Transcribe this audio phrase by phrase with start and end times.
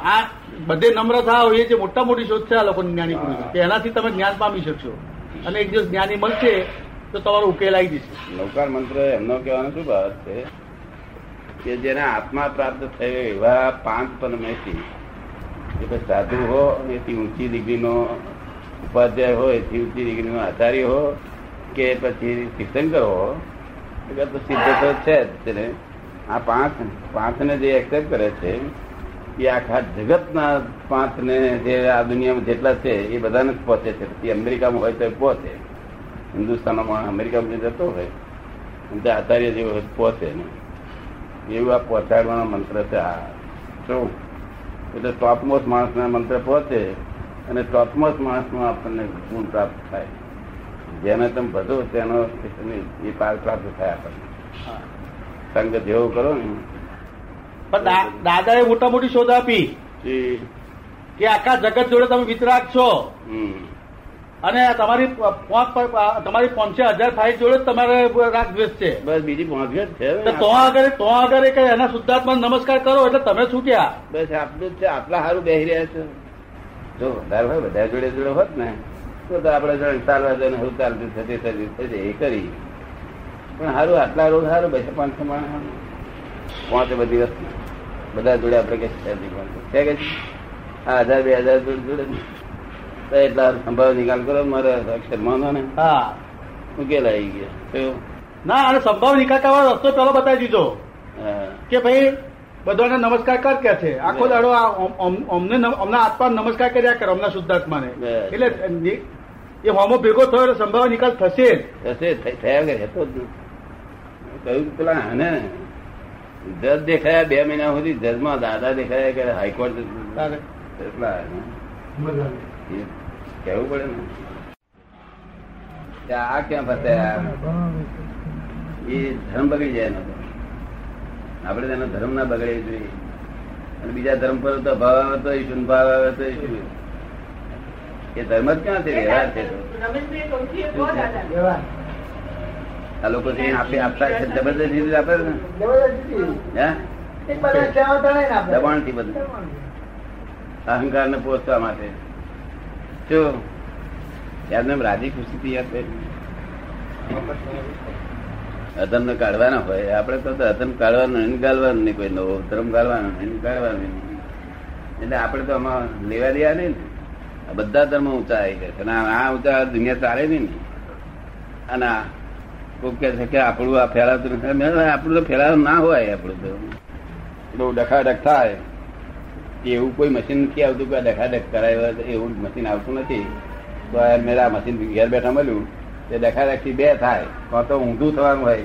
[0.00, 0.22] આ
[0.66, 3.52] બધે નમ્ર થાવ એ જે મોટા મોટી શોધ છે આ લોકોની જ્ઞાની પુરુષ.
[3.52, 4.98] કે એનાથી તમે જ્ઞાન પામી શકશો.
[5.46, 6.64] અને એક દિવસ જ્ઞાની મળશે
[7.12, 8.36] તો તમારો ઉકેલ આવી જશે.
[8.36, 10.44] નૌકાર મંત્ર એમનો કહેવાનો શું ભાવ છે?
[11.64, 14.24] કે જેને આત્મા પ્રાપ્ત થયો એવા પાંચ
[15.80, 18.02] કે ભાઈ સાધુ હો એથી ઊંચી ડિગ્રીનો
[18.84, 21.16] ઉપાધ્યાય હોય એથી ઊંચી ડિગ્રીનો આચાર્ય હો
[21.74, 23.40] કે પછી તીર્થંકર હો.
[24.10, 25.70] એટલે તો સિદ્ધ તો છે જ તેને.
[26.30, 26.72] આ પાંચ
[27.12, 28.60] પાંચને જે એક્સેપ્ટ કરે છે,
[29.38, 34.22] એ આખા જગતના પાંચને જે આ દુનિયામાં જેટલા છે, એ બધાને જ પહોંચે છે.
[34.22, 35.72] પછી અમેરિકામાં હોય તો પહોંચે.
[36.34, 43.16] હિન્દુસ્તાનમાં અમેરિકામાં જતો હોય અને આચાર્ય જેવો પહોંચે નહીં એવું આ પહોંચાડવાનો મંત્ર છે આ.
[43.86, 44.10] શું
[44.96, 46.92] એટલે ટોપમોસ્ટ માણસના મંત્ર પહોંચે
[47.50, 50.06] અને ટોપમોસ્ટ માણસમાં આપણને ગુણ પ્રાપ્ત થાય.
[51.02, 52.24] જેને તમે ભજો, તેનો
[53.04, 54.91] એ પાર પ્રાપ્ત થાય આપણને.
[55.54, 56.48] સંગ જેવો કરો ને.
[57.70, 57.84] પણ
[58.22, 59.66] દાદાએ મોટા મોટી શોધ આપી
[61.18, 62.88] કે આખા જગત જોડે તમે વિતરાગ છો
[64.42, 65.06] અને તમારી
[65.48, 69.04] પોંચ પર- તમારી પાંચસો હજાર ફાઇલ જોડે તમારે રાગ દ્વેષ છે.
[69.04, 73.44] બસ બીજી જ છે તો આગળ તો આગળ એક એના શુદ્ધાત્મા નમસ્કાર કરો એટલે તમે
[73.52, 76.02] છૂટ્યા બસ આટલું છે આટલા સારું બેસી રહ્યા છે.
[76.98, 78.72] જો વધારે હોય બધા જોડે જોડે હોત ને
[79.28, 82.48] તો આપણે ચાલવા દે હું ચાલતું થતી થતી થતી એ કરી.
[83.62, 85.42] પણ સારું આટલા રોડ સારું બેસે પાંચસો માણસ
[86.70, 87.44] પાંચ બધી વસ્તુ.
[88.14, 89.90] બધા જોડે આપણે કે છે કે
[90.86, 92.02] હા હજાર બે હજાર જોડે જોડે.
[93.10, 94.44] તો એટલા સંભાવ નિકાલ કરો.
[94.44, 95.62] મારે અક્ષર માનો ને.
[95.76, 96.16] હા.
[96.78, 97.80] ઉકેલ આવી ગયા.
[98.46, 100.80] ના અને સંભાવ નિકાલ કરવાનો રસ્તો પેલો બતાવી દીધો.
[101.70, 102.16] કે ભાઈ
[102.64, 103.98] બધાને નમસ્કાર કર કે છે.
[103.98, 104.50] આખો દાડો
[105.28, 108.06] અમને નમ- આત્મા નમસ્કાર કર્યા કરે અમના શુદ્ધાત્માને.
[108.10, 108.46] એટલે
[109.64, 111.84] એ હોમો ભેગો થયો સંભાવ નિકાલ થશે જ.
[111.84, 113.08] થશે થયા કરે તો જ.
[114.44, 115.28] કહ્યું પેલા હને
[116.62, 119.76] જજ દેખાયા બે મહિના સુધી જજમાં દાદા દેખાયા કે હાઈકોર્ટ
[120.86, 121.16] એટલા
[123.44, 123.94] કેવું એ પડે ને.
[126.16, 127.20] આ ક્યાં ફસાયા?
[128.88, 128.96] એ
[129.28, 130.00] ધર્મ બગડી જાય એનો.
[131.46, 132.90] આપણે તેનો ધર્મ ના બગડે જોઈએ.
[133.82, 136.54] અને બીજા ધર્મ પર તો ભાવ આવે તો ઈશું ભાવ આવે તો ઈશું
[138.16, 141.60] એ ધર્મ જ ક્યાં છે વ્યવહાર છે તો રમેશભાઈ કહું છું, એ કહો દાદા.
[143.02, 145.32] આ લોકો જે આપે આપતા જબરદસ્તી આપે ને?
[148.50, 149.16] દબાણથી બધું.
[150.66, 151.86] અહંકાર ને પોષવા માટે
[153.08, 153.34] શું
[154.50, 155.78] એમને એમ રાજી ખુશી થી આપે
[158.82, 163.08] અધમ ને કાઢવાના હોય આપડે તો અધમ કાઢવાનું એને ગાળવાનું નહીં કોઈ નવો ધર્મ ગાળવાનો
[163.22, 163.94] એને કાઢવાનો નહીં.
[165.02, 166.80] એટલે આપડે તો આમાં લેવા દેવા નહીં ને.
[167.54, 170.44] બધા ધર્મ ઊંચા આવી ગયા અને આ ઊંચા દુનિયા ચાલે નહીં.
[170.44, 170.52] ને
[171.68, 171.88] અને
[172.82, 174.52] કોક કે છે કે આપણું આ ફેલાતું નથી.
[174.52, 176.70] મેં આપણું તો ફેલાતું ના હોય આપણું તો.
[177.56, 178.56] બહુ ડખાડખ થાય.
[179.66, 181.72] એવું કોઈ મશીન નથી આવતું કે ડખાડખ કરાય
[182.08, 183.26] એવું મશીન આવતું નથી.
[183.92, 185.66] તો આ મેરા મશીન ઘેર બેઠા મળ્યું.
[186.08, 187.24] તે ડખાડખથી બે થાય.
[187.50, 188.62] કાં તો ઊંધું થવાનું હોય.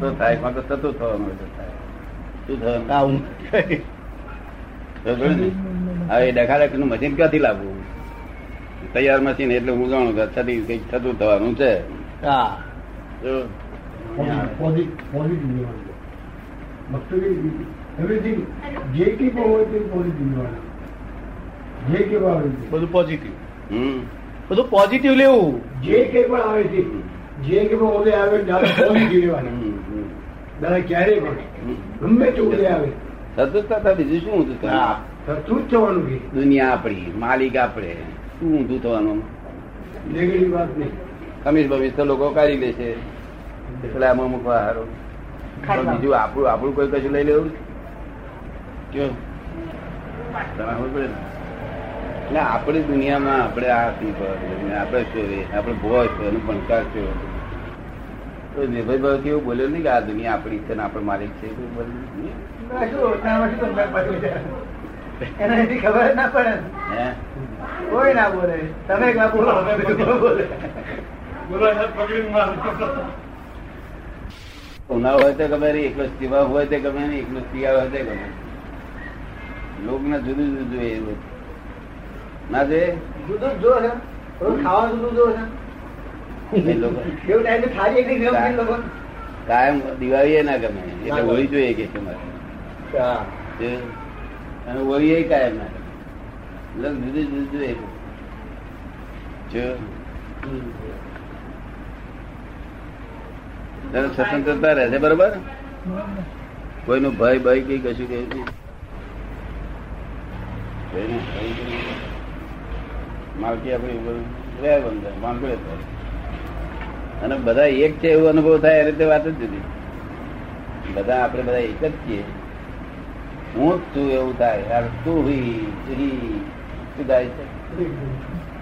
[0.00, 0.36] તો થાય.
[0.36, 1.68] કાં તો થતું થવાનું હોય તો થાય.
[2.46, 3.22] શું થવાનું?
[6.10, 6.16] આ?
[6.16, 7.80] હવે ડખાડખનું મશીન ક્યાંથી લાવવું?
[8.92, 11.78] તૈયાર મશીન એટલે હું જાણું કે છતી કંઈક થતું થવાનું છે.
[12.26, 12.58] હા.
[22.70, 23.32] બધું પોઝિટિવ
[24.48, 25.82] બધું પોઝિટિવ લેવું.
[25.82, 26.84] જે કઈ પણ આવે છે.
[27.40, 30.02] જે કંઈ પણ ઓલે આવે દાદા પોઝિટિવ લેવાના હમ, હમ.
[30.60, 31.36] દાદા ક્યારેય પણ.
[32.00, 32.88] ગમે તે ઓલે આવે.
[33.62, 34.62] જ બીજું શું ઊંધું
[35.26, 36.32] થતું જ થવાનું છે.
[36.32, 37.96] દુનિયા આપણી માલિક આપણે.
[38.40, 39.22] શું ઊંધું થવાનું?
[40.12, 41.09] નેગેટિવ વાત નહીં.
[41.44, 42.88] ખમીસ બમીશ તો લોકો કાઢી લે છે.
[43.92, 44.84] પેલા આમાં મૂકવા હારો
[45.82, 47.50] બીજું આપણું આપણું કોઈ કશું લઈ લેવું?
[48.92, 49.16] કેવું?
[52.24, 54.80] એટલે આપણી દુનિયામાં આપણે આ કરવાનું?
[54.80, 55.56] આપણે શું રે?
[55.56, 57.02] આપણે ભોય છે અને ભણકાર છે.
[58.54, 61.46] તો નિર્ભય ભાવ એવું બોલ્યો નહીં કે આ દુનિયા આપણી છે ને આપણે માલિક છે?
[61.46, 62.10] એવું બોલ્યું
[65.82, 66.50] ખબર ના પડે
[66.96, 67.12] હે?
[67.90, 68.58] કોઈ ના બોલે.
[68.88, 69.12] તમે
[70.20, 70.44] બોલે.
[74.88, 78.08] ઉનાળો હોય તો ગમે નહીં એકલો શિવા હોય તો ગમે નહીં એકલો શિયાળ હોય તો
[78.08, 78.26] ગમે
[79.78, 81.16] લોક ને જુદું જુદું જોઈએ
[82.50, 82.90] ના જોઈએ?
[83.26, 83.90] જુદું જો છે.
[84.40, 84.58] રોજ
[84.92, 85.44] જુદું જો છે.
[86.64, 88.76] એ લોકો એવું ટાઈમ થાળી એકલી ગમતી લોકો?
[89.46, 92.22] કાયમ દિવાળી એ ના ગમે એટલે હોળી જોઈએ કે તમારે.
[92.22, 92.40] મારે
[92.94, 93.26] હા.
[93.56, 93.70] જે
[94.66, 95.90] અને હોળી એ કાયમ ના ગમે.
[96.74, 97.76] જુદું જુદું જોઈએ.
[103.92, 105.30] સ્વતંત્રતા રહેશે બરોબર?
[106.86, 108.44] કોઈનું ભય ભય કઈ કશું કરી.
[113.40, 114.24] માલકી આપણી
[114.62, 114.80] રહે
[117.24, 119.60] અને બધા એક છે એવો અનુભવ થાય, એ રીતે વાત જ જુદી
[120.94, 122.22] બધા આપણે બધા એક જ છીએ.
[123.54, 124.62] હું જ છું એવું થાય.
[124.70, 126.44] યાર તું હી તું હી.
[126.96, 127.44] શું થાય છે?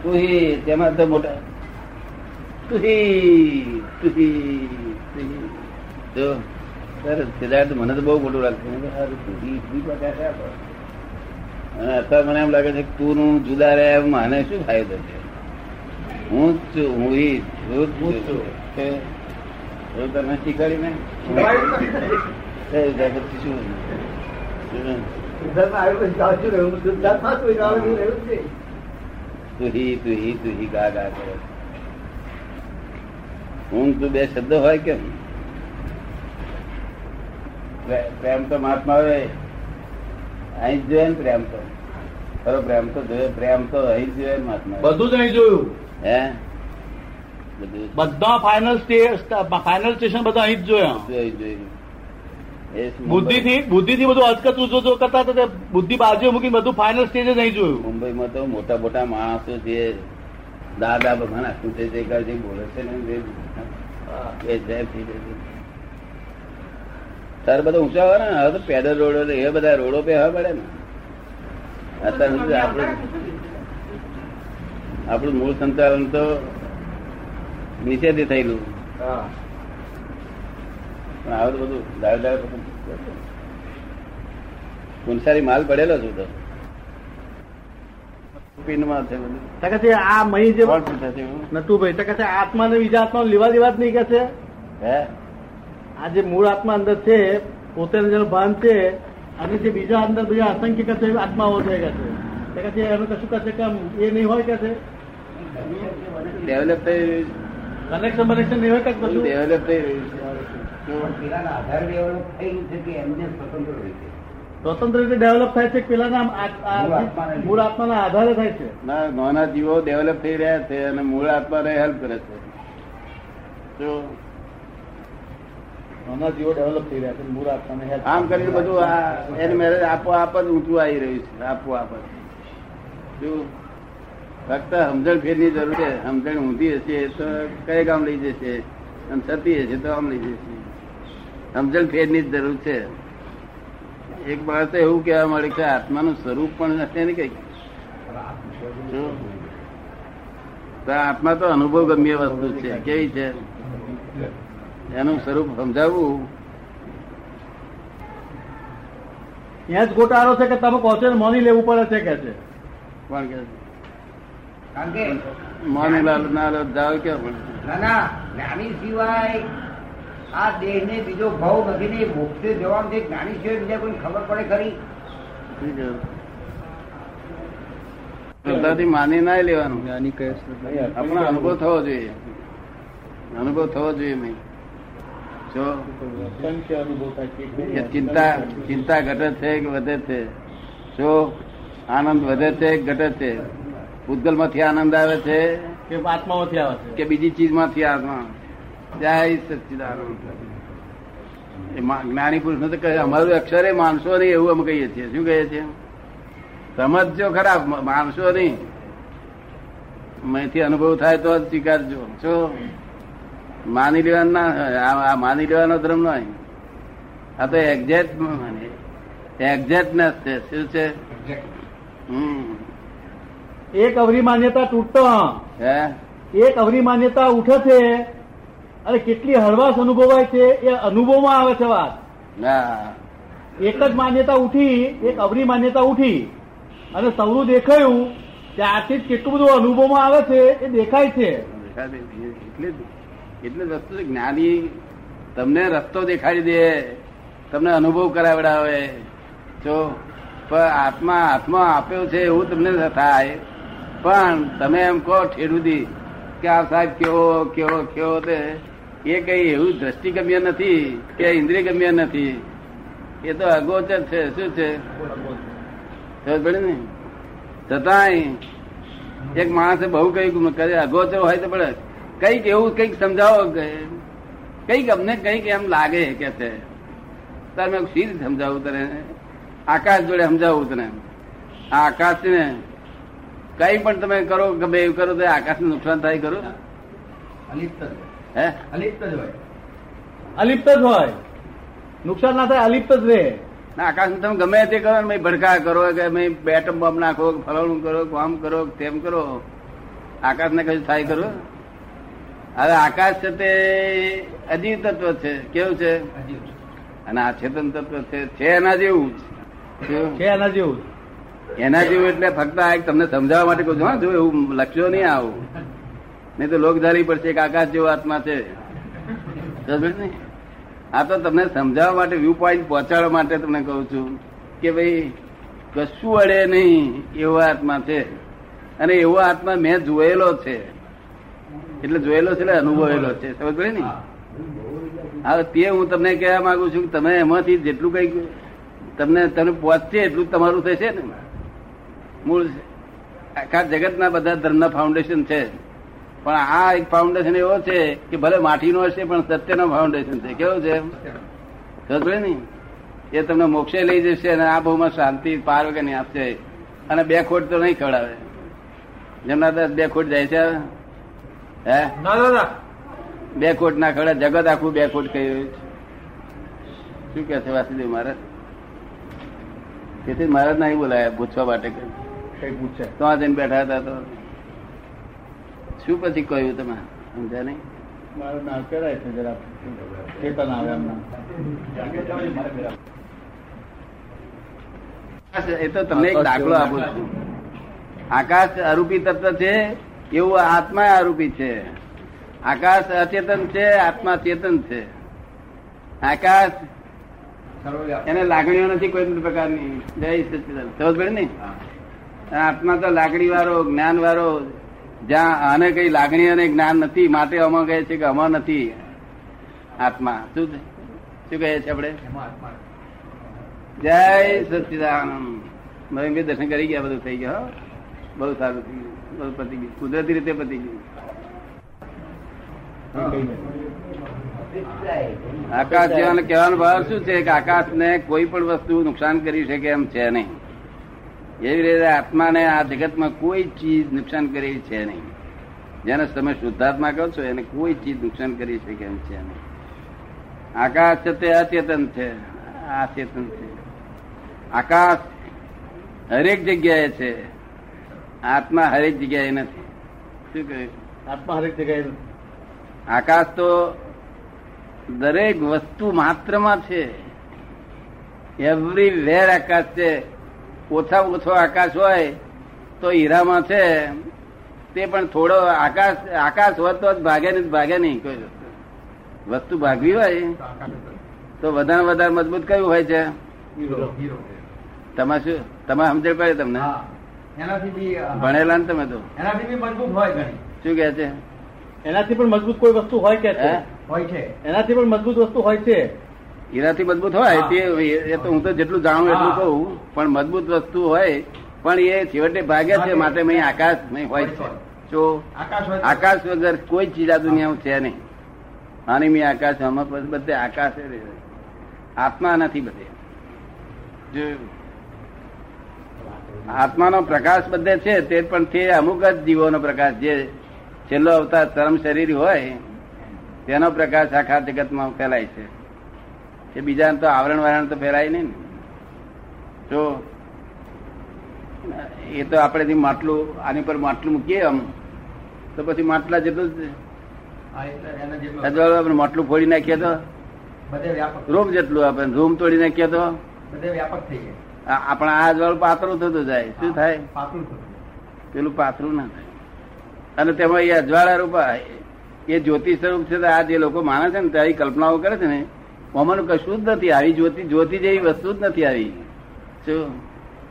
[0.02, 1.34] તું હી, તેમાં તો મોટા.
[2.69, 4.97] તુહી તું હી તું હી.
[7.40, 8.72] સિદ્ધાર્થ મને તો બહુ મોટું લાગતું
[9.43, 9.52] હી?
[11.78, 15.16] અને અત્યારે મને એમ લાગે છે તું નું જુદા રહે એમ મને શું ફાયદો છે
[16.31, 17.37] હું જ છું હું ઈ
[17.69, 18.40] હું છું
[20.12, 20.90] તમે શીખવાડી ને
[22.72, 23.58] એ પછી શું.
[29.58, 31.34] તું હી તું હી તું હી, ગા ગા કરે
[33.72, 34.98] હું તો બે શબ્દ હોય કેમ?
[38.20, 39.28] પ્રેમ તો મહાત્મા હોય.
[40.62, 41.58] અહીં જ જોયે ને પ્રેમ તો?
[42.44, 45.66] ખરો પ્રેમ તો જોઈએ પ્રેમ તો અહીં જ જોઈએ મહાત્મા બધું જ અહીં જોયું.
[46.04, 46.20] હે?
[47.60, 48.78] બધું બધા ફાઇનલ
[49.58, 50.96] ફાઇનલ સ્ટેશન બધા અહીં જ જોયા.
[53.08, 57.34] બુદ્ધિ થી બુદ્ધિ થી બધું અજકતું જો જો કરતા બુદ્ધિ બાજુ મૂકી બધું ફાઇનલ સ્ટેજ
[57.34, 57.82] જ અહીં જોયું.
[57.82, 59.94] મુંબઈમાં તો મોટા મોટા માણસો જે
[60.80, 62.02] દાદા ભગવાન આખું તે જે
[62.34, 62.94] બોલે છે ને
[64.52, 64.56] એ
[67.46, 70.52] તારે બધા ઊંચા હોય ને હવે તો પેડલ રોડો એ બધા રોડો પે હવે પડે
[70.52, 70.64] ને.
[72.06, 72.90] અત્યારે સુધી આપણું
[75.08, 76.25] આપણું મૂળ સંચાલન તો
[77.84, 78.62] નીચેથી થયેલું.
[81.25, 82.36] પણ હવે તો બધું દાવે દાવે
[85.04, 86.26] કુંસારી માલ પડેલો છું તો.
[88.68, 89.42] પિનમાં છે બધું.
[89.60, 91.10] કે છે આ મહી જે કોણ પૂછે
[91.98, 94.22] છે છે આત્મા ને બીજા આત્મા લેવા દેવા જ નહીં કે છે?
[94.84, 94.98] હે?
[96.02, 97.18] આ જે મૂળ આત્મા અંદર છે
[97.74, 98.74] પોતે જેનું ભાન છે
[99.40, 102.06] અને જે બીજા અંદર બીજા અસંખ્ય કે છે આત્માઓ છે કે છે.
[102.54, 103.64] તો કે છે એનું કશું કે છે કે
[104.04, 104.70] એ નહીં હોય કે છે?
[106.46, 107.24] ડેવલપ થઈ
[107.90, 109.22] કનેક્શન બનેક્શન નહીં હોય કે કશું?
[109.22, 110.58] ડેવલપ થઈ રહ્યું છે.
[111.20, 114.17] પેલાના આધારે ડેવલપ થયેલું છે કે એમને સ્વતંત્ર રીતે?
[114.68, 116.22] સ્વતંત્ર રીતે ડેવલપ થાય છે પેલાના
[117.44, 118.86] મૂળ આત્માના આધારે થાય છે?
[118.86, 122.36] ના નાના જીવો ડેવલપ થઈ રહ્યા છે અને મૂળ આત્માને હેલ્પ કરે છે.
[123.78, 124.02] જો
[126.08, 129.82] નાના જીવો ડેવલપ થઈ રહ્યા છે મૂળ આત્માને help આમ કરીને બધું આ એની મેરેજ
[129.82, 131.88] આપોઆપ જ ઊંચું આવી રહ્યું છે આપોઆપ
[133.20, 133.24] જ
[134.48, 137.24] ફક્ત સમજણ ફેરની જરૂર છે સમજણ ઊંધી હશે તો
[137.66, 138.52] કઈ ગામ લઈ જશે?
[139.10, 140.54] અને થતી હશે તો આમ લઈ જશે.
[141.54, 143.07] સમજણ ફેરની જ જરૂર છે.
[144.26, 147.30] એક માણસ તો એવું કહેવા મળે કે આત્માનું સ્વરૂપ પણ નથી ને કઈ
[150.88, 152.70] આત્મા તો અનુભવ ગમ્ય વસ્તુ છે.
[152.78, 153.26] કેવી છે?
[154.96, 156.28] એનું સ્વરૂપ સમજાવવું
[159.66, 162.32] ત્યાં જ ગોટાળો છે કે તમે કહો છો ને માની લેવું પડે છે કે છે?
[163.08, 163.26] કોણ
[164.92, 165.04] કે
[165.66, 167.12] મોની લાલ ના લાલ જાવ કે?
[167.66, 168.04] ના ના
[168.34, 169.40] જ્ઞાની સિવાય
[170.34, 174.20] આ દેહ ને બીજો ભાવ નથી ને મોક્ષે જવાનું છે જ્ઞાની છે બીજા કોઈ ખબર
[174.28, 174.72] પડે ખરી?
[178.44, 179.84] શ્રદ્ધાથી માની ના લેવાનું.
[179.84, 180.34] જ્ઞાની કહે
[180.96, 182.10] આપણો અનુભવ થવો જોઈએ.
[183.40, 184.36] અનુભવ થવો જોઈએ નહીં
[185.54, 187.46] જો અનુભવ થાય છે?
[187.46, 188.36] કે ચિંતા
[188.66, 190.25] ચિંતા ઘટે છે કે વધે છે?
[190.96, 191.38] જો
[191.88, 193.38] આનંદ વધે છે કે ઘટે છે?
[194.06, 195.56] ભૂતગલમાંથી આનંદ આવે છે?
[195.56, 196.97] કે આત્મામાંથી આવે છે?
[196.97, 198.25] કે બીજી ચીજમાંથી આત્મા
[199.00, 200.49] જય સચિદાનંદ
[202.12, 205.16] જ્ઞાની પુરુષ ને તો કહે અમારું અક્ષરે માનશો નહીં એવું અમે કહીએ છીએ.
[205.16, 205.62] શું કહીએ છીએ?
[206.76, 208.59] સમજજો ખરા માનશો નહીં.
[210.35, 212.00] અહીંથી અનુભવ થાય તો જ સ્વીકારજો.
[212.23, 212.50] શું
[213.66, 214.47] માની લેવાનું ના
[215.12, 216.26] આ માની લેવાનો ધર્મ નહીં.
[217.42, 218.14] આ તો એક્ઝેક્ટ
[219.40, 220.38] એક્ઝેક્ટનેસ છે.
[220.38, 220.87] શું છે?
[222.09, 222.57] હમ.
[223.75, 225.07] એક અવરી માન્યતા તૂટતો.
[225.61, 225.95] હે?
[226.38, 228.17] એક અવરી માન્યતા ઉઠે છે.
[228.88, 231.92] અને કેટલી હળવાશ અનુભવાય છે એ અનુભવમાં આવે છે વાત.
[232.40, 232.78] ના.
[233.61, 236.30] એક જ માન્યતા ઉઠી એક અવરી માન્યતા ઉઠી.
[236.95, 238.12] અને સૌનું દેખાયું
[238.57, 241.30] ત્યારથી જ કેટલું બધું અનુભવમાં આવે છે એ દેખાય છે.
[241.76, 242.68] એટલે
[243.45, 244.68] એટલે વસ્તુ છે જ્ઞાની
[245.37, 246.80] તમને રસ્તો દેખાડી દે
[247.52, 248.88] તમને અનુભવ કરાવડાવે.
[249.64, 249.95] જો
[250.49, 253.38] પણ આત્મા આત્મા આપ્યો છે એવું તમને થાય
[254.02, 255.87] પણ તમે એમ કહો ઠેરુદી
[256.42, 258.67] કે આ સાહેબ કેવો કેવો કેવો તે
[259.07, 262.43] એ કઈ એવું દ્રષ્ટિગમ્ય નથી, કે ઇન્દ્રિયગમ્ય નથી.
[263.25, 264.31] એ તો અગોચર છે.
[264.31, 264.76] શું છે?
[266.50, 266.76] ને?
[267.73, 268.23] છતાંય
[269.37, 271.67] એક માણસે બહુ કઈ કરે, અગોચર હોય તો પડે
[272.21, 273.71] કંઈક એવું કંઈક સમજાવો કે,
[274.67, 276.59] કંઈક અમને કંઈક એમ લાગે કે છે.
[277.57, 279.02] તાર મેં શી સમજાવું તને?
[279.69, 280.88] આકાશ જોડે સમજાવું તને?
[281.73, 282.55] આ આકાશ ને
[283.59, 286.37] કઈ પણ તમે કરો ગમે એવું કરો તો આકાશ નુકસાન થાય કરો
[287.52, 287.83] અલિપ્ત
[288.37, 288.52] હે?
[288.73, 289.32] અલિપ્ત જ હોય.
[290.37, 291.12] અલિપ્ત જ હોય.
[292.06, 293.38] નુકસાન ના થાય અલિપ્ત જ રહે.
[293.76, 297.82] ના આકાશ તમે ગમે તે કરો ને ભડકા કરો કે ભાઈ બેટમ બમ નાખો ફલાણું
[297.82, 299.40] કરો આમ કરો તેમ કરો.
[300.23, 301.28] આકાશ ને કશું થાય કરો
[302.56, 303.50] હવે આકાશ છે તે
[304.50, 305.32] અજીવ તત્વ છે.
[305.52, 305.92] કેવું છે?
[307.06, 309.12] અને આ ચેતન તત્વ છે છે એના જેવું
[310.18, 310.78] છે એના જેવું
[311.58, 315.11] એના જેવું એટલે ફક્ત આ તમને સમજાવવા માટે કહું છું હા જો એવું લખ્યો નહીં
[315.11, 315.35] આવું.
[316.38, 318.37] નહીં તો લોકધારી પડશે કે આકાશ જેવો આત્મા છે?
[320.92, 324.18] આ તો તમને સમજાવવા માટે વ્યૂ પોઈન્ટ પહોંચાડવા માટે તમને કહું છું
[324.61, 325.12] કે ભાઈ,
[325.75, 328.00] કશું અડે નહીં એવો આત્મા છે.
[328.78, 330.57] અને એવો આત્મા મેં જોયેલો છે.
[331.85, 333.38] એટલે જોયેલો છે એટલે અનુભવેલો છે.
[333.38, 333.83] સમજ પડે ને?
[335.28, 338.26] હવે તે હું તમને કહેવા માંગુ છું કે તમે એમાંથી જેટલું કઈ
[338.99, 341.02] તમને, તમે પહોંચશે એટલું તમારું થશે ને?
[342.26, 342.47] મૂળ
[343.37, 345.67] આખા જગતના બધા ધર્મના ફાઉન્ડેશન છે.
[346.25, 350.34] પણ આ એક ફાઉન્ડેશન એવો છે કે ભલે માટીનો હશે પણ સત્યનો ફાઉન્ડેશન છે.
[350.34, 350.80] કેવું છે
[351.88, 352.37] ખબર પડી ને?
[353.12, 356.25] એ તમને મોક્ષે લઈ જશે અને આ બહુમાં શાંતિ પાર વગરની આપશે
[356.90, 358.14] અને બે ખોટ તો નહીં ખવડાવે.
[359.26, 360.42] જેમના દસ બે ખોટ જાય છે
[361.66, 361.80] હે?
[362.02, 362.48] ના ના ના.
[363.37, 365.48] બે કોટ ના ખડે જગત આખું બે કોટ કહ્યું
[367.14, 368.16] શું કે છે વાસુદેવ મહારાજ
[370.06, 371.82] તેથી મહારાજ નહીં બોલાયા પૂછવા માટે કે
[372.40, 372.84] કઈ પૂછે?
[372.98, 373.92] તો આ જઈને બેઠા હતા તો.
[375.88, 376.76] શું પછી કહ્યું તમે?
[377.12, 377.61] સમજ્યા નહીં?
[378.21, 379.37] મારું નામ કરાય છે જરા.
[380.21, 380.99] ચેતન આવે એમના
[385.66, 387.07] એ તો તમને એક દાખલો આપું છું.
[388.18, 389.52] આકાશ અરૂપી તત્વ છે
[390.18, 391.50] એવું આત્મા આરૂપી છે.
[392.45, 394.80] આકાશ અચેતન છે આત્મા ચેતન છે.
[396.12, 396.57] આકાશ
[398.07, 399.73] એને લાગણીઓ નથી કોઈ પણ પ્રકારની.
[400.00, 401.25] જય સચિદાન સમજ પડે ને?
[402.47, 404.28] આત્મા તો લાગણી વાળો જ્ઞાન વાળો
[405.07, 408.75] જ્યાં આને કઈ લાગણી અને જ્ઞાન નથી માટે અમા કહે છે કે અમા નથી
[409.81, 410.25] આત્મા.
[410.35, 411.95] શું શું કહે છે આપણે?
[413.83, 415.95] જય સચિદાનંદ.
[415.95, 417.49] મેં દર્શન કરી ગયા બધું થઈ ગયું હો.
[418.19, 419.81] બહુ સારું થઈ ગયું બહુ પતી ગયું.
[419.81, 420.99] કુદરતી રીતે પતી ગયું.
[425.52, 429.85] આકાશ જેવાને કહેવાનો ભાવ શું છે કે આકાશને કોઈ પણ વસ્તુ નુકસાન કરી શકે એમ
[429.87, 430.48] છે નહીં.
[431.42, 435.02] એવી રીતે આત્માને આ જગતમાં કોઈ ચીજ નુકસાન કરી છે નહીં.
[435.85, 439.49] જેને તમે શુદ્ધાત્મા કહો છો એને કોઈ ચીજ નુકસાન કરી શકે એમ છે નહીં.
[440.59, 442.12] આકાશ છે તે અચેતન છે.
[442.68, 443.59] અચેતન છે.
[444.52, 444.99] આકાશ
[446.12, 447.23] હરેક જગ્યાએ છે.
[448.23, 449.61] આત્મા હરેક જગ્યાએ નથી.
[450.33, 450.71] શું કહ્યું
[451.11, 451.85] આત્મા હરેક જગ્યાએ
[452.88, 453.75] આકાશ તો
[454.99, 456.88] દરેક વસ્તુ માત્રમાં છે.
[458.42, 460.17] એવરી વેર આકાશ છે.
[460.70, 462.12] ઓછા ઓછો આકાશ હોય
[462.80, 463.62] તો હીરામાં છે.
[464.75, 468.46] તે પણ થોડો આકાશ આકાશ હોત તો જ ભાગે નહીં ભાગે નહીં કોઈ વસ્તુ.
[469.30, 470.20] વસ્તુ ભાગવી હોય
[471.40, 473.02] તો વધારે વધારે મજબૂત કયું હોય છે?
[474.96, 476.58] તમે શું તમે સમજણ પડે તમને?
[476.58, 476.84] હા.
[477.40, 478.98] એનાથી બી ભણેલા ને તમે તો?
[479.18, 480.25] એનાથી બી મજબૂત હોય
[480.62, 481.10] શું કે છે?
[481.84, 483.30] એનાથી પણ મજબૂત કોઈ વસ્તુ હોય કે
[483.88, 484.22] હોય છે.
[484.44, 485.90] એનાથી પણ મજબૂત વસ્તુ હોય છે?
[486.52, 487.59] હીરાથી મજબૂત હોય તે
[488.14, 489.33] એ તો હું તો જેટલું જાણું એટલું.
[489.38, 491.23] કહું પણ મજબૂત વસ્તુ હોય
[491.62, 493.81] પણ એ છેવટે ભાગે છે માટે મેં આકાશ
[494.12, 494.50] હોય છે.
[494.90, 495.23] જો
[495.85, 497.97] આકાશ વગર કોઈ ચીજ આ દુનિયામાં છે નહીં.
[498.88, 500.76] આની મેં આકાશ હમણાં બધે આકાશ
[501.97, 502.87] આત્મા નથી બધે.
[504.14, 504.25] જો
[506.62, 509.97] આત્માનો પ્રકાશ બધે છે તે પણ તે અમુક જ જીવોનો પ્રકાશ.
[510.02, 510.14] જે
[510.88, 512.57] છેલ્લો અવતાર ચરમ શરીર હોય
[513.47, 515.45] તેનો પ્રકાશ આખા જગતમાં ફેલાય છે.
[516.57, 518.31] એ બીજાને તો આવરણ વારણ તો ફેરાય નહીં ને.
[519.71, 520.02] જો
[522.12, 524.61] એ તો આપણે માટલું આની પર માટલું મૂકીએ આમ
[525.57, 526.50] તો પછી માટલા જેટલું
[528.78, 529.95] આપણે માટલું ફોડી નાખીએ તો?
[531.28, 533.11] રૂમ જેટલું આપણે રૂમ તોડી નાખીએ તો?
[533.73, 534.71] વ્યાપક થઈ જાય.
[534.71, 536.50] આ- આ અજવાળું પાતળું થતું જાય.
[536.50, 536.99] શું થાય?
[537.12, 539.25] પાતળું થતું પેલું પાતળું ના થાય.
[540.23, 541.55] અને તેમાં એ અજવાળા રૂપા
[542.28, 545.26] એ જ્યોતિષ સ્વરૂપ છે તો આ જે લોકો માને છે ને ત્યાં કલ્પનાઓ કરે છે
[545.26, 545.47] ને
[545.97, 548.92] આમાંનું કશું જ નથી આવી જ્યોતિ જ્યોતિ જેવી વસ્તુ જ નથી આવી.
[549.66, 549.90] શું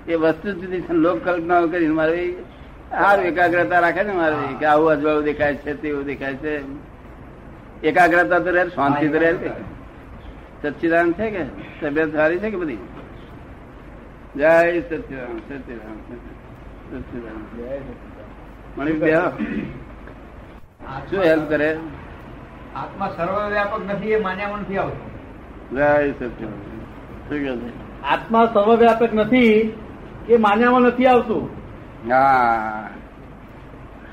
[0.08, 2.34] એ વસ્તુ જુદી છે લોક કલ્પનાઓ કરીને મારે
[2.91, 6.53] સારું એકાગ્રતા રાખે ને મારે કે આવું અજવાળું દેખાય છે તેવું દેખાય છે.
[7.84, 9.34] એકાગ્રતા તો રહે શાંતિ તો રહે.
[10.62, 11.44] સચ્ચિદાન છે કે?
[11.82, 12.77] તબિયત સારી છે કે બધી?
[14.36, 15.98] જય સચ્ચિદાન સચ્ચિદાન
[16.91, 17.39] સચ્ચિદાન
[18.77, 19.12] મણી બે
[21.10, 21.70] શું હેલ્પ કરે?
[22.75, 25.16] આત્મા સર્વવ્યાપક નથી એ માન્યામાં નથી આવતું.
[28.03, 29.74] આત્મા સર્વવ્યાપક નથી
[30.29, 31.50] એ માન્યામાં નથી આવતું.
[32.12, 32.89] હા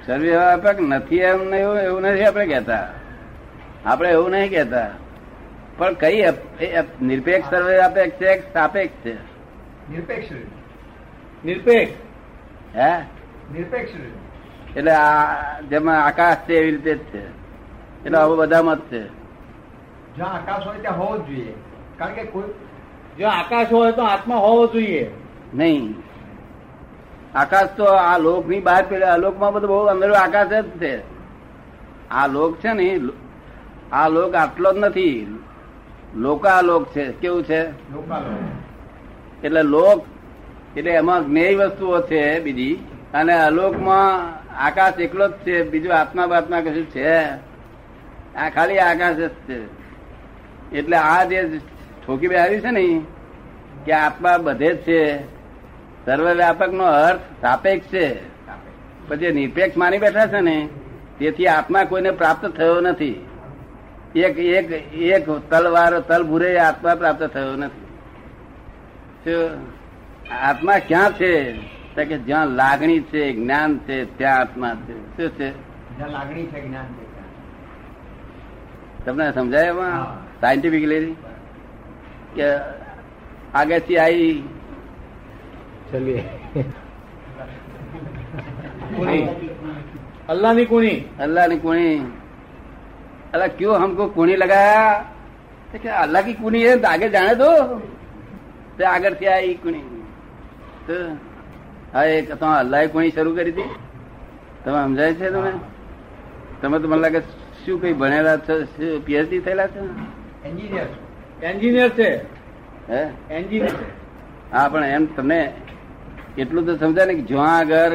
[0.06, 2.88] સર્વવ્યાપક નથી એમ નહીં એવું એવું નથી આપણે કહેતા.
[3.86, 4.90] આપણે એવું નહીં કહેતા.
[5.78, 6.22] પણ કઈ
[7.02, 9.14] નિરપેક્ષ સર્વવ્યાપક છે સાપેક્ષ છે?
[9.90, 10.32] નિરપેક્ષ
[11.44, 11.92] નિરપેક્ષ.
[12.76, 12.98] હે?
[13.52, 13.92] નિરપેક્ષ
[14.76, 15.26] એટલે આ
[15.60, 17.26] જેમાં આકાશ છે એવી રીતે જ છે.
[18.04, 19.23] એટલે આવું બધા મત છે.
[20.16, 21.54] જ્યાં આકાશ હોય ત્યાં હોવો જોઈએ.
[21.98, 22.44] કારણ કે કોઈ
[23.18, 25.10] જો આકાશ હોય તો આત્મા હોવો જોઈએ.
[25.54, 25.94] નહીં.
[27.34, 31.02] આકાશ તો આ લોકની બહાર પેલા અલોકમાં બધું બહુ અંદર આકાશ જ છે.
[32.10, 33.00] આ લોક છે ને
[33.92, 35.38] આ લોક આટલો જ નથી.
[36.16, 37.12] લોકાલોક છે.
[37.12, 37.62] કેવું છે?
[39.42, 40.06] એટલે લોક
[40.76, 42.74] એટલે એમાં જ્ઞેય વસ્તુઓ છે બીજી.
[43.14, 44.32] અને અલોકમાં
[44.64, 45.70] આકાશ એકલો જ છે.
[45.70, 47.18] બીજું આત્મા બાત્મા કશું છે.
[48.36, 49.83] આ ખાલી આકાશ જ છે.
[50.74, 51.60] એટલે આ જે
[52.06, 53.00] ઠોકી બેહારી છે ને
[53.84, 55.18] કે આત્મા બધે જ છે.
[56.04, 58.16] સર્વવ્યાપક નો અર્થ સાપેક્ષ છે.
[59.08, 60.68] પછી નિરપેક્ષ માની બેઠા છે ને
[61.18, 63.28] તેથી આત્મા કોઈને પ્રાપ્ત થયો નથી.
[64.14, 67.84] એક એક એક તલવાર તલ ભૂરે આત્મા પ્રાપ્ત થયો નથી.
[70.30, 71.52] આત્મા ક્યાં છે?
[71.94, 75.16] કે જ્યાં લાગણી છે જ્ઞાન છે ત્યાં આત્મા છે.
[75.16, 75.50] શું છે?
[76.12, 77.04] લાગણી છે જ્ઞાન છે
[79.04, 80.23] તમને સમજાય એમાં.
[80.41, 81.15] સાયન્ટિફિકલી
[82.35, 82.47] કે
[83.53, 84.33] આગળથી આવી
[88.91, 89.21] કુણી
[90.29, 91.87] અલ્લાહની કુણી अल्लाह ने कुणी
[93.33, 94.83] अल्लाह क्यों हमको कुणी लगाया
[95.71, 97.49] तो क्या अल्लाह की कुणी है तो आगे जाने दो
[98.75, 99.81] तो आगे से आई कुणी
[100.85, 100.95] तो
[101.93, 103.69] હા એક તો અલ્લાહે કુણી શરૂ કરી હતી
[104.63, 105.51] તમે સમજાય છે તમે
[106.61, 107.21] તમે તો મને લાગે
[107.61, 108.55] શું કઈ ભણેલા છો
[109.01, 109.81] પીએચડી થયેલા છે
[110.44, 110.86] એન્જિનિયર.
[111.42, 112.16] એન્જિનિયર છે.
[112.90, 113.06] હે?
[113.30, 113.70] એન્જિનિયર
[114.52, 115.52] હા પણ એમ તમને
[116.38, 117.90] એટલું તો સમજાય ને કે જ્યાં આગળ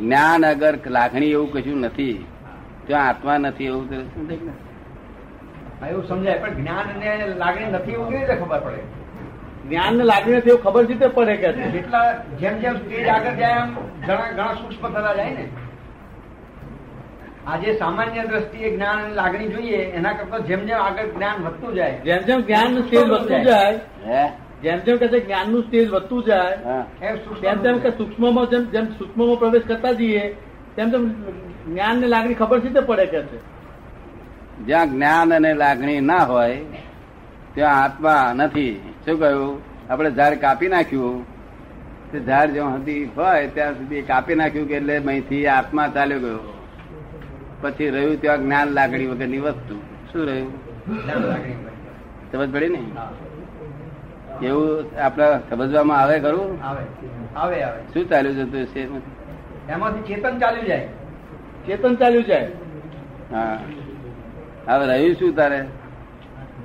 [0.00, 2.26] જ્ઞાન આગળ લાગણી એવું કશું નથી
[2.86, 8.20] ત્યાં આત્મા નથી એવું તો સમજાય એવું સમજાય પણ જ્ઞાન અને લાગણી નથી એવું કેવી
[8.20, 8.76] રીતે ખબર પડે?
[9.68, 11.70] જ્ઞાન ને લાગણી નથી એવું ખબર જીતે પડે કે છે.
[11.70, 13.74] જેટલા જેમ જેમ સ્ટેજ આગળ જાય એમ
[14.06, 15.48] ઘણા ઘણા સૂક્ષ્મ થતા જાય ને.
[17.48, 22.00] આજે સામાન્ય દ્રષ્ટિએ જ્ઞાન અને લાગણી જોઈએ એના કરતા જેમ જેમ આગળ જ્ઞાન વધતું જાય
[22.06, 24.24] જેમ જેમ જ્ઞાનનું સ્ટેજ વધતું જાય હે?
[24.62, 26.56] જેમ જેમ કે જ્ઞાનનું સ્ટેજ વધતું જાય
[27.42, 30.26] તેમ તેમ કે સૂક્ષ્મ જેમ જેમ સૂક્ષ્મ પ્રવેશ કરતા જઈએ
[30.76, 31.08] તેમ તેમ
[31.68, 33.38] જ્ઞાન ને લાગણી ખબર જીતે પડે કે છે.
[34.66, 36.56] જ્યાં જ્ઞાન અને લાગણી ના હોય
[37.54, 38.74] ત્યાં આત્મા નથી.
[39.04, 39.62] શું કહ્યું?
[39.90, 41.18] આપણે ઝાડ કાપી નાખ્યું.
[42.12, 46.57] તે ઝાડ જ્યાં સુધી હોય ત્યાં સુધી કાપી નાખ્યું કે એટલે અહીંથી આત્મા ચાલ્યો ગયો.
[47.60, 49.80] પછી રહ્યું ત્યાં જ્ઞાન લાગણી વગરની વસ્તુ.
[50.12, 50.52] શું રહ્યું.
[52.32, 52.82] સમજ પડી ને?
[54.46, 56.62] એવું આપણે સમજવામાં આવે ખરું?
[57.38, 57.64] આવે.
[57.94, 58.82] શું ચાલ્યું જતું છે
[59.68, 60.88] એમાંથી ચેતન ચાલ્યું જાય.
[61.66, 62.52] ચેતન ચાલ્યું જાય.
[63.32, 63.58] હા.
[64.68, 65.64] હવે રહ્યું શું તારે?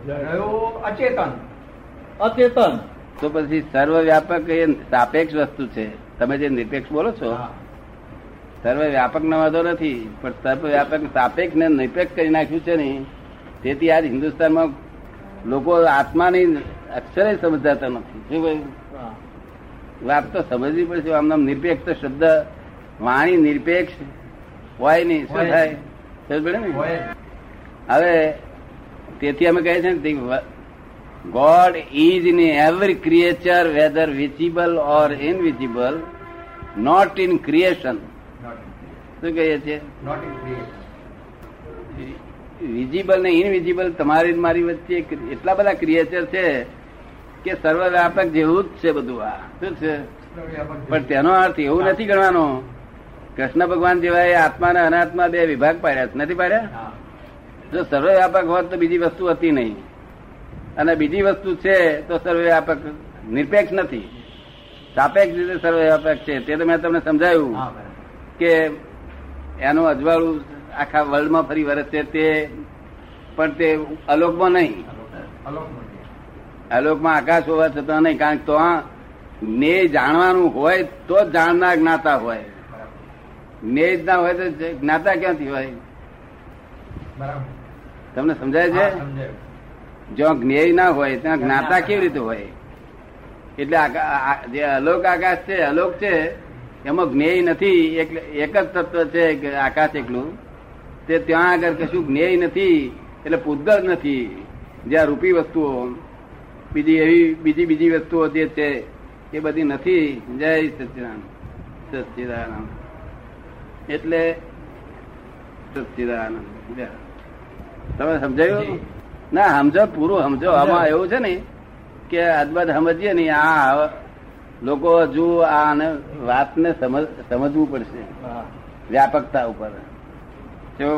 [0.08, 1.32] રહ્યું અચેતન.
[2.19, 2.77] અચેતન.
[3.21, 6.17] તો પછી સર્વ વ્યાપક એ સાપેક્ષ વસ્તુ છે.
[6.19, 7.38] તમે જે નિરપેક્ષ બોલો છો.
[8.63, 12.88] સર્વ વ્યાપક નો વાંધો નથી પણ સર્વ વ્યાપક સાપેક્ષ ને નિરપેક્ષ કરી નાખ્યું છે ને
[13.63, 14.69] તેથી આજ હિન્દુસ્તાનમાં
[15.49, 16.45] લોકો આત્માની
[16.95, 18.21] અક્ષરે સમજાતા નથી.
[18.30, 18.62] શું ભાઈ
[20.06, 22.23] વાત તો સમજવી પડશે આમ નામ નિરપેક્ષ શબ્દ
[23.02, 23.93] વાણી નિરપેક્ષ
[24.80, 25.76] હોય નહીં શું થાય?
[26.28, 26.60] સમજ ને?
[27.89, 28.34] હવે
[29.19, 30.39] તેથી અમે કહીએ છીએ ને
[31.32, 35.95] God is in every creature whether visible or invisible
[36.78, 37.97] not in creation.
[38.43, 39.82] શું કહીએ છીએ?
[42.65, 44.95] વિઝિબલ ને ઇનવિઝિબલ તમારી મારી વચ્ચે
[45.32, 46.63] એટલા બધા ક્રિએચર છે
[47.43, 49.38] કે સર્વવ્યાપક જેવું જ છે બધું આ.
[49.38, 49.97] શું છે?
[50.88, 52.63] પણ તેનો અર્થ એવું નથી ગણવાનો.
[53.38, 56.12] કૃષ્ણ ભગવાન જેવા એ આત્મા અને અનાત્મા બે વિભાગ પાડ્યા છે.
[56.15, 56.91] નથી પાડ્યા?
[57.73, 59.75] જો સર્વવ્યાપક હોત તો બીજી વસ્તુ હતી નહીં.
[60.77, 62.77] અને બીજી વસ્તુ છે તો સર્વવ્યાપક
[63.29, 64.23] નિરપેક્ષ નથી.
[64.95, 66.39] સાપેક્ષ રીતે સર્વવ્યાપક છે.
[66.39, 67.58] તે તો મેં તમને સમજાયું.
[68.43, 68.56] કે
[69.67, 70.38] એનું અજવાળું
[70.82, 72.25] આખા વર્લ્ડમાં ફરી વરસ તે
[73.36, 73.67] પણ તે
[74.08, 74.73] અલોકમાં નહીં.
[76.77, 78.56] અલોકમાં આકાશ હોવા છતાં નહીં કારણ કે તો
[79.62, 82.45] ને જાણવાનું હોય તો જ જાણનાર જ્ઞાતા હોય.
[83.73, 84.45] ને જ ના હોય તો
[84.82, 85.71] જ્ઞાતા ક્યાંથી હોય?
[88.15, 88.86] તમને સમજાય છે?
[90.15, 92.47] જો જ્યાં જ્ઞેય ના હોય ત્યાં જ્ઞાતા કેવી રીતે હોય?
[93.62, 93.77] એટલે
[94.53, 96.13] જે અલોક આકાશ છે અલોક છે
[96.86, 97.98] એમાં જ્ઞેય નથી
[98.36, 100.38] એક જ તત્વ છે કે આકાશ એકલું.
[101.08, 102.91] તે ત્યાં આગળ કશું જ્ઞેય નથી
[103.26, 104.46] એટલે પૂતગળ નથી
[104.88, 105.86] જ્યાં રૂપી વસ્તુઓ
[106.74, 108.84] બીજી એવી બીજી બીજી વસ્તુઓ જે છે
[109.34, 110.22] એ બધી નથી.
[110.39, 111.19] જય સચિદાન
[111.91, 112.69] સચિદાનંદ.
[113.91, 114.36] એટલે
[115.76, 116.80] સચિદાનંદ.
[117.98, 118.80] તમે સમજાયું?
[119.34, 120.52] ના સમજો પૂરું સમજો.
[120.52, 121.41] આમાં એવું છે ને
[122.10, 123.88] કે અદબદ સમજીએ ને આ
[124.63, 125.88] લોકો હજુ આ આને
[126.26, 126.73] વાતને
[127.30, 128.02] સમજવું પડશે.
[128.91, 129.69] વ્યાપકતા ઉપર.
[130.80, 130.89] જો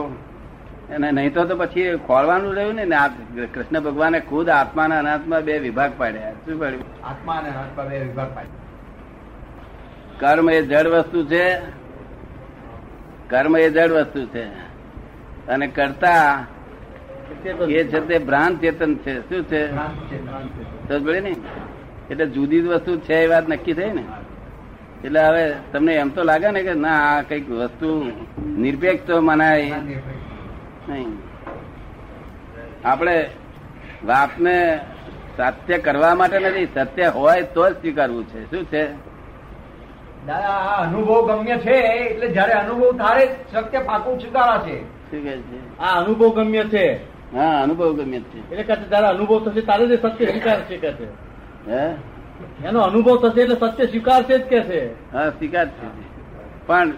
[0.95, 5.59] અને નહીં તો પછી ખોલવાનું રહ્યું ને ને કૃષ્ણ ભગવાને ખુદ આત્મા અને અનાત્મા બે
[5.59, 6.31] વિભાગ પાડ્યા.
[6.31, 8.63] શું પાડ્યું આત્મા અને અનાત્મા બે વિભાગ પાડ્યા.
[10.19, 11.59] કર્મ એ જડ વસ્તુ છે
[13.29, 14.45] કર્મ એ જડ વસ્તુ છે.
[15.47, 16.45] અને કરતા
[17.67, 19.29] એ છે તે ભ્રાંત ચેતન છે.
[19.29, 19.75] શું છે.
[20.87, 21.35] સમજ પડી ને?
[22.11, 24.03] એટલે જુદી જ વસ્તુ છે એ વાત નક્કી થઈ ને?
[25.03, 28.11] એટલે હવે તમને એમ તો લાગે ને કે ના આ કંઈક વસ્તુ
[28.57, 29.73] નિરપેક્ષ તો મનાય.
[30.89, 31.07] નહીં.
[32.85, 33.29] આપણે
[34.05, 34.79] વાતને
[35.37, 38.51] સત્ય કરવા માટે નથી સત્ય હોય તો જ સ્વીકારવું છે.
[38.51, 38.87] શું છે?
[40.25, 45.77] દાદા આ અનુભવ ગમ્ય છે એટલે જયારે અનુભવ તારે સત્ય પાકું સ્વીકારાશે શું કહે છે?
[45.79, 46.95] આ અનુભવ ગમ્ય છે.
[47.35, 48.51] હા અનુભવ ગમ્ય છે.
[48.51, 51.24] એટલે કહે તારા અનુભવ થશે તારે જે સત્ય સ્વીકાર છે.
[51.67, 51.95] હે?
[52.67, 55.11] એનો અનુભવ થશે એટલે સત્ય સ્વીકાર છે જ કે છે.
[55.13, 55.87] હા સ્વીકાર છે
[56.67, 56.93] પણ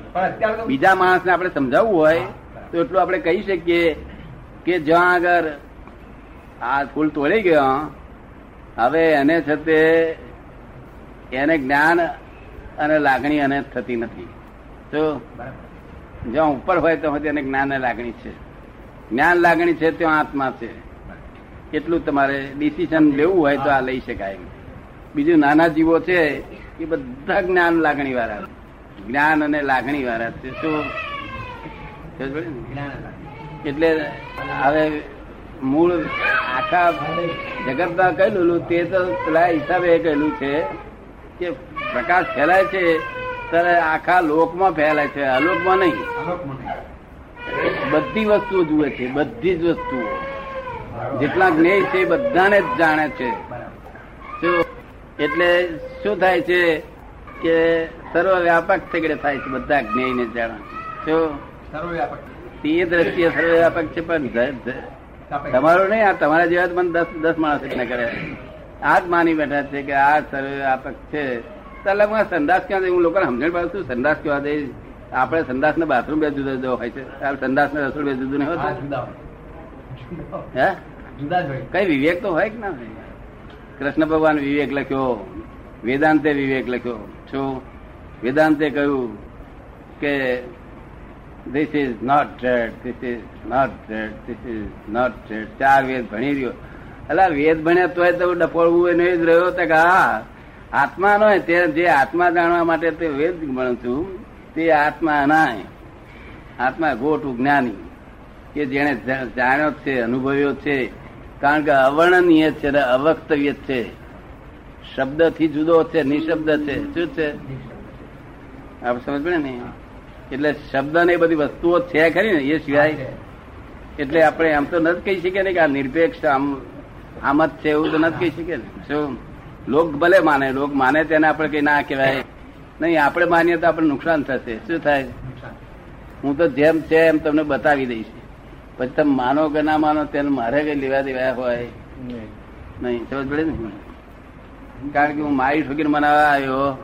[0.67, 2.19] બીજા માણસને આપણે સમજાવવું હોય
[2.71, 3.95] તો એટલું આપણે કહી શકીએ
[4.65, 5.43] કે જ્યાં આગળ
[6.61, 7.91] આ ફૂલ તોડી ગયો
[8.77, 9.79] હવે એને છે તે
[11.33, 11.99] એને જ્ઞાન
[12.77, 14.27] અને લાગણી અને થતી નથી.
[14.91, 15.21] તો
[16.31, 18.31] જ્યાં ઉપર હોય તો એને જ્ઞાન અને લાગણી છે.
[19.09, 20.69] જ્ઞાન લાગણી છે ત્યાં આત્મા છે.
[21.73, 24.37] એટલું તમારે ડિસિઝન લેવું હોય તો આ લઈ શકાય.
[25.17, 26.19] બીજું નાના જીવો છે
[26.79, 28.41] એ બધા જ્ઞાન લાગણી વાળા
[29.07, 30.49] જ્ઞાન અને લાગણી વાળા છે.
[30.61, 30.83] શું.
[33.65, 34.05] એટલે
[34.63, 35.01] હવે
[35.63, 35.91] મૂળ
[36.57, 36.91] આખા
[37.67, 40.61] જગતમાં કહેલું તે તો પેલા હિસાબે કહેલું છે
[41.39, 41.49] કે
[41.93, 42.99] પ્રકાશ ફેલાય છે
[43.49, 45.23] ત્યારે આખા લોકમાં ફેલાય છે.
[45.23, 45.97] અલોકમાં નહીં.
[47.91, 50.07] બધી વસ્તુઓ જુએ છે બધી જ વસ્તુઓ.
[51.19, 53.29] જેટલા જ્ઞેય છે એ બધાને જ જાણે છે.
[53.49, 54.76] બરાબર.
[55.19, 55.49] એટલે
[56.03, 56.61] શું થાય છે
[57.41, 57.55] કે
[58.13, 60.57] સર્વ વ્યાપક થગડે થાય છે બધા જ્ઞેયને જાણે
[61.05, 61.23] શું
[61.71, 62.17] સર્વવ્યાપક.
[62.63, 64.27] તે દ્રષ્ટિએ સર્વ વ્યાપક છે પણ.
[65.51, 68.07] તમારું નહીં આ તમારા જેવા પણ મને દસ દસ માણસ એટલે કરે
[68.83, 71.23] આ જ માની બેઠા છે કે આ સર્વ વ્યાપક છે
[71.83, 72.89] તલબમાં સંદાસ ક્યાં દે?
[72.89, 74.53] હું લોકોને સમજણ પાડું છું સંદાસ કેવા દે?
[75.13, 77.03] આપણે સંદાસ ને બાથરૂમ બે જુદા જુદા હોય છે.
[77.39, 79.11] સંદાસ ને રસોડ બે જુદું નહીં જુદા હોય.
[80.59, 80.69] હે?
[81.19, 81.61] જુદા જ હોય.
[81.71, 83.06] કઈ વિવેક તો હોય કે ના હોય?
[83.79, 85.27] કૃષ્ણ ભગવાન વિવેક લખ્યો,
[85.83, 86.97] વેદાંતે વિવેક લખ્યો.
[87.31, 87.61] શું
[88.23, 89.17] વેદાંતે કહ્યું
[89.99, 90.41] કે
[91.53, 96.33] this is not trade this is not trade this is not trade ચાર વેદ ભણી
[96.33, 96.49] રહ્યો.
[97.09, 100.25] એટલે વેદ ભણ્યા તોય તો ડફોળવું એ નહીં જ રહ્યો તો કે હા.
[100.73, 105.61] આત્મા નો તે જે આત્મા જાણવા માટે તે વેદ ભણું છું, તે આત્મા નાય.
[106.59, 107.77] આત્મા ગોટું જ્ઞાની
[108.53, 108.95] કે જેને
[109.35, 111.06] જાણ્યો છે, અનુભવ્યો છે.
[111.41, 113.89] કારણ કે અવર્ણનીય છે અને અવક્તવ્ય છે.
[114.95, 116.93] શબ્દથી જુદો છે નિશબ્દ છે.
[116.93, 117.33] શું છે?
[118.85, 119.61] આપણે સમજ પડે ને?
[120.31, 122.95] એટલે શબ્દ ને એ બધી વસ્તુઓ છે ખરી ને એ સિવાય
[123.99, 126.61] એટલે આપણે આમ તો નથી કહી શકીએ ને કે આ નિરપેક્ષ આમ
[127.23, 128.63] આમ જ છે એવું તો નથી કહી શકીએ ને.
[128.63, 129.17] શું?
[129.67, 132.23] લોક ભલે માને લોક માને તેને આપણે કઈ ના કહેવાય.
[132.81, 134.57] નહીં આપણે માનીએ તો આપણે નુકસાન થશે.
[134.57, 135.03] શું થાય?
[136.23, 138.05] હું તો જેમ છે એમ તમને બતાવી દઈશ.
[138.77, 141.67] પછી તમે માનો કે ના માનો તેને મારે કઈ લેવા દેવા હોય?
[142.81, 143.09] નહીં.
[143.09, 143.53] સમજ પડે ને?
[144.93, 146.77] કારણ કે હું મારી ઠોકીને મનાવવા આવ્યો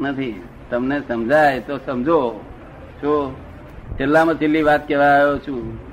[0.00, 0.42] નથી.
[0.70, 2.44] તમને સમજાય તો સમજો.
[3.00, 3.36] શું
[4.00, 5.89] છેલ્લામાં છેલ્લી વાત કહેવા આવ્યો છું.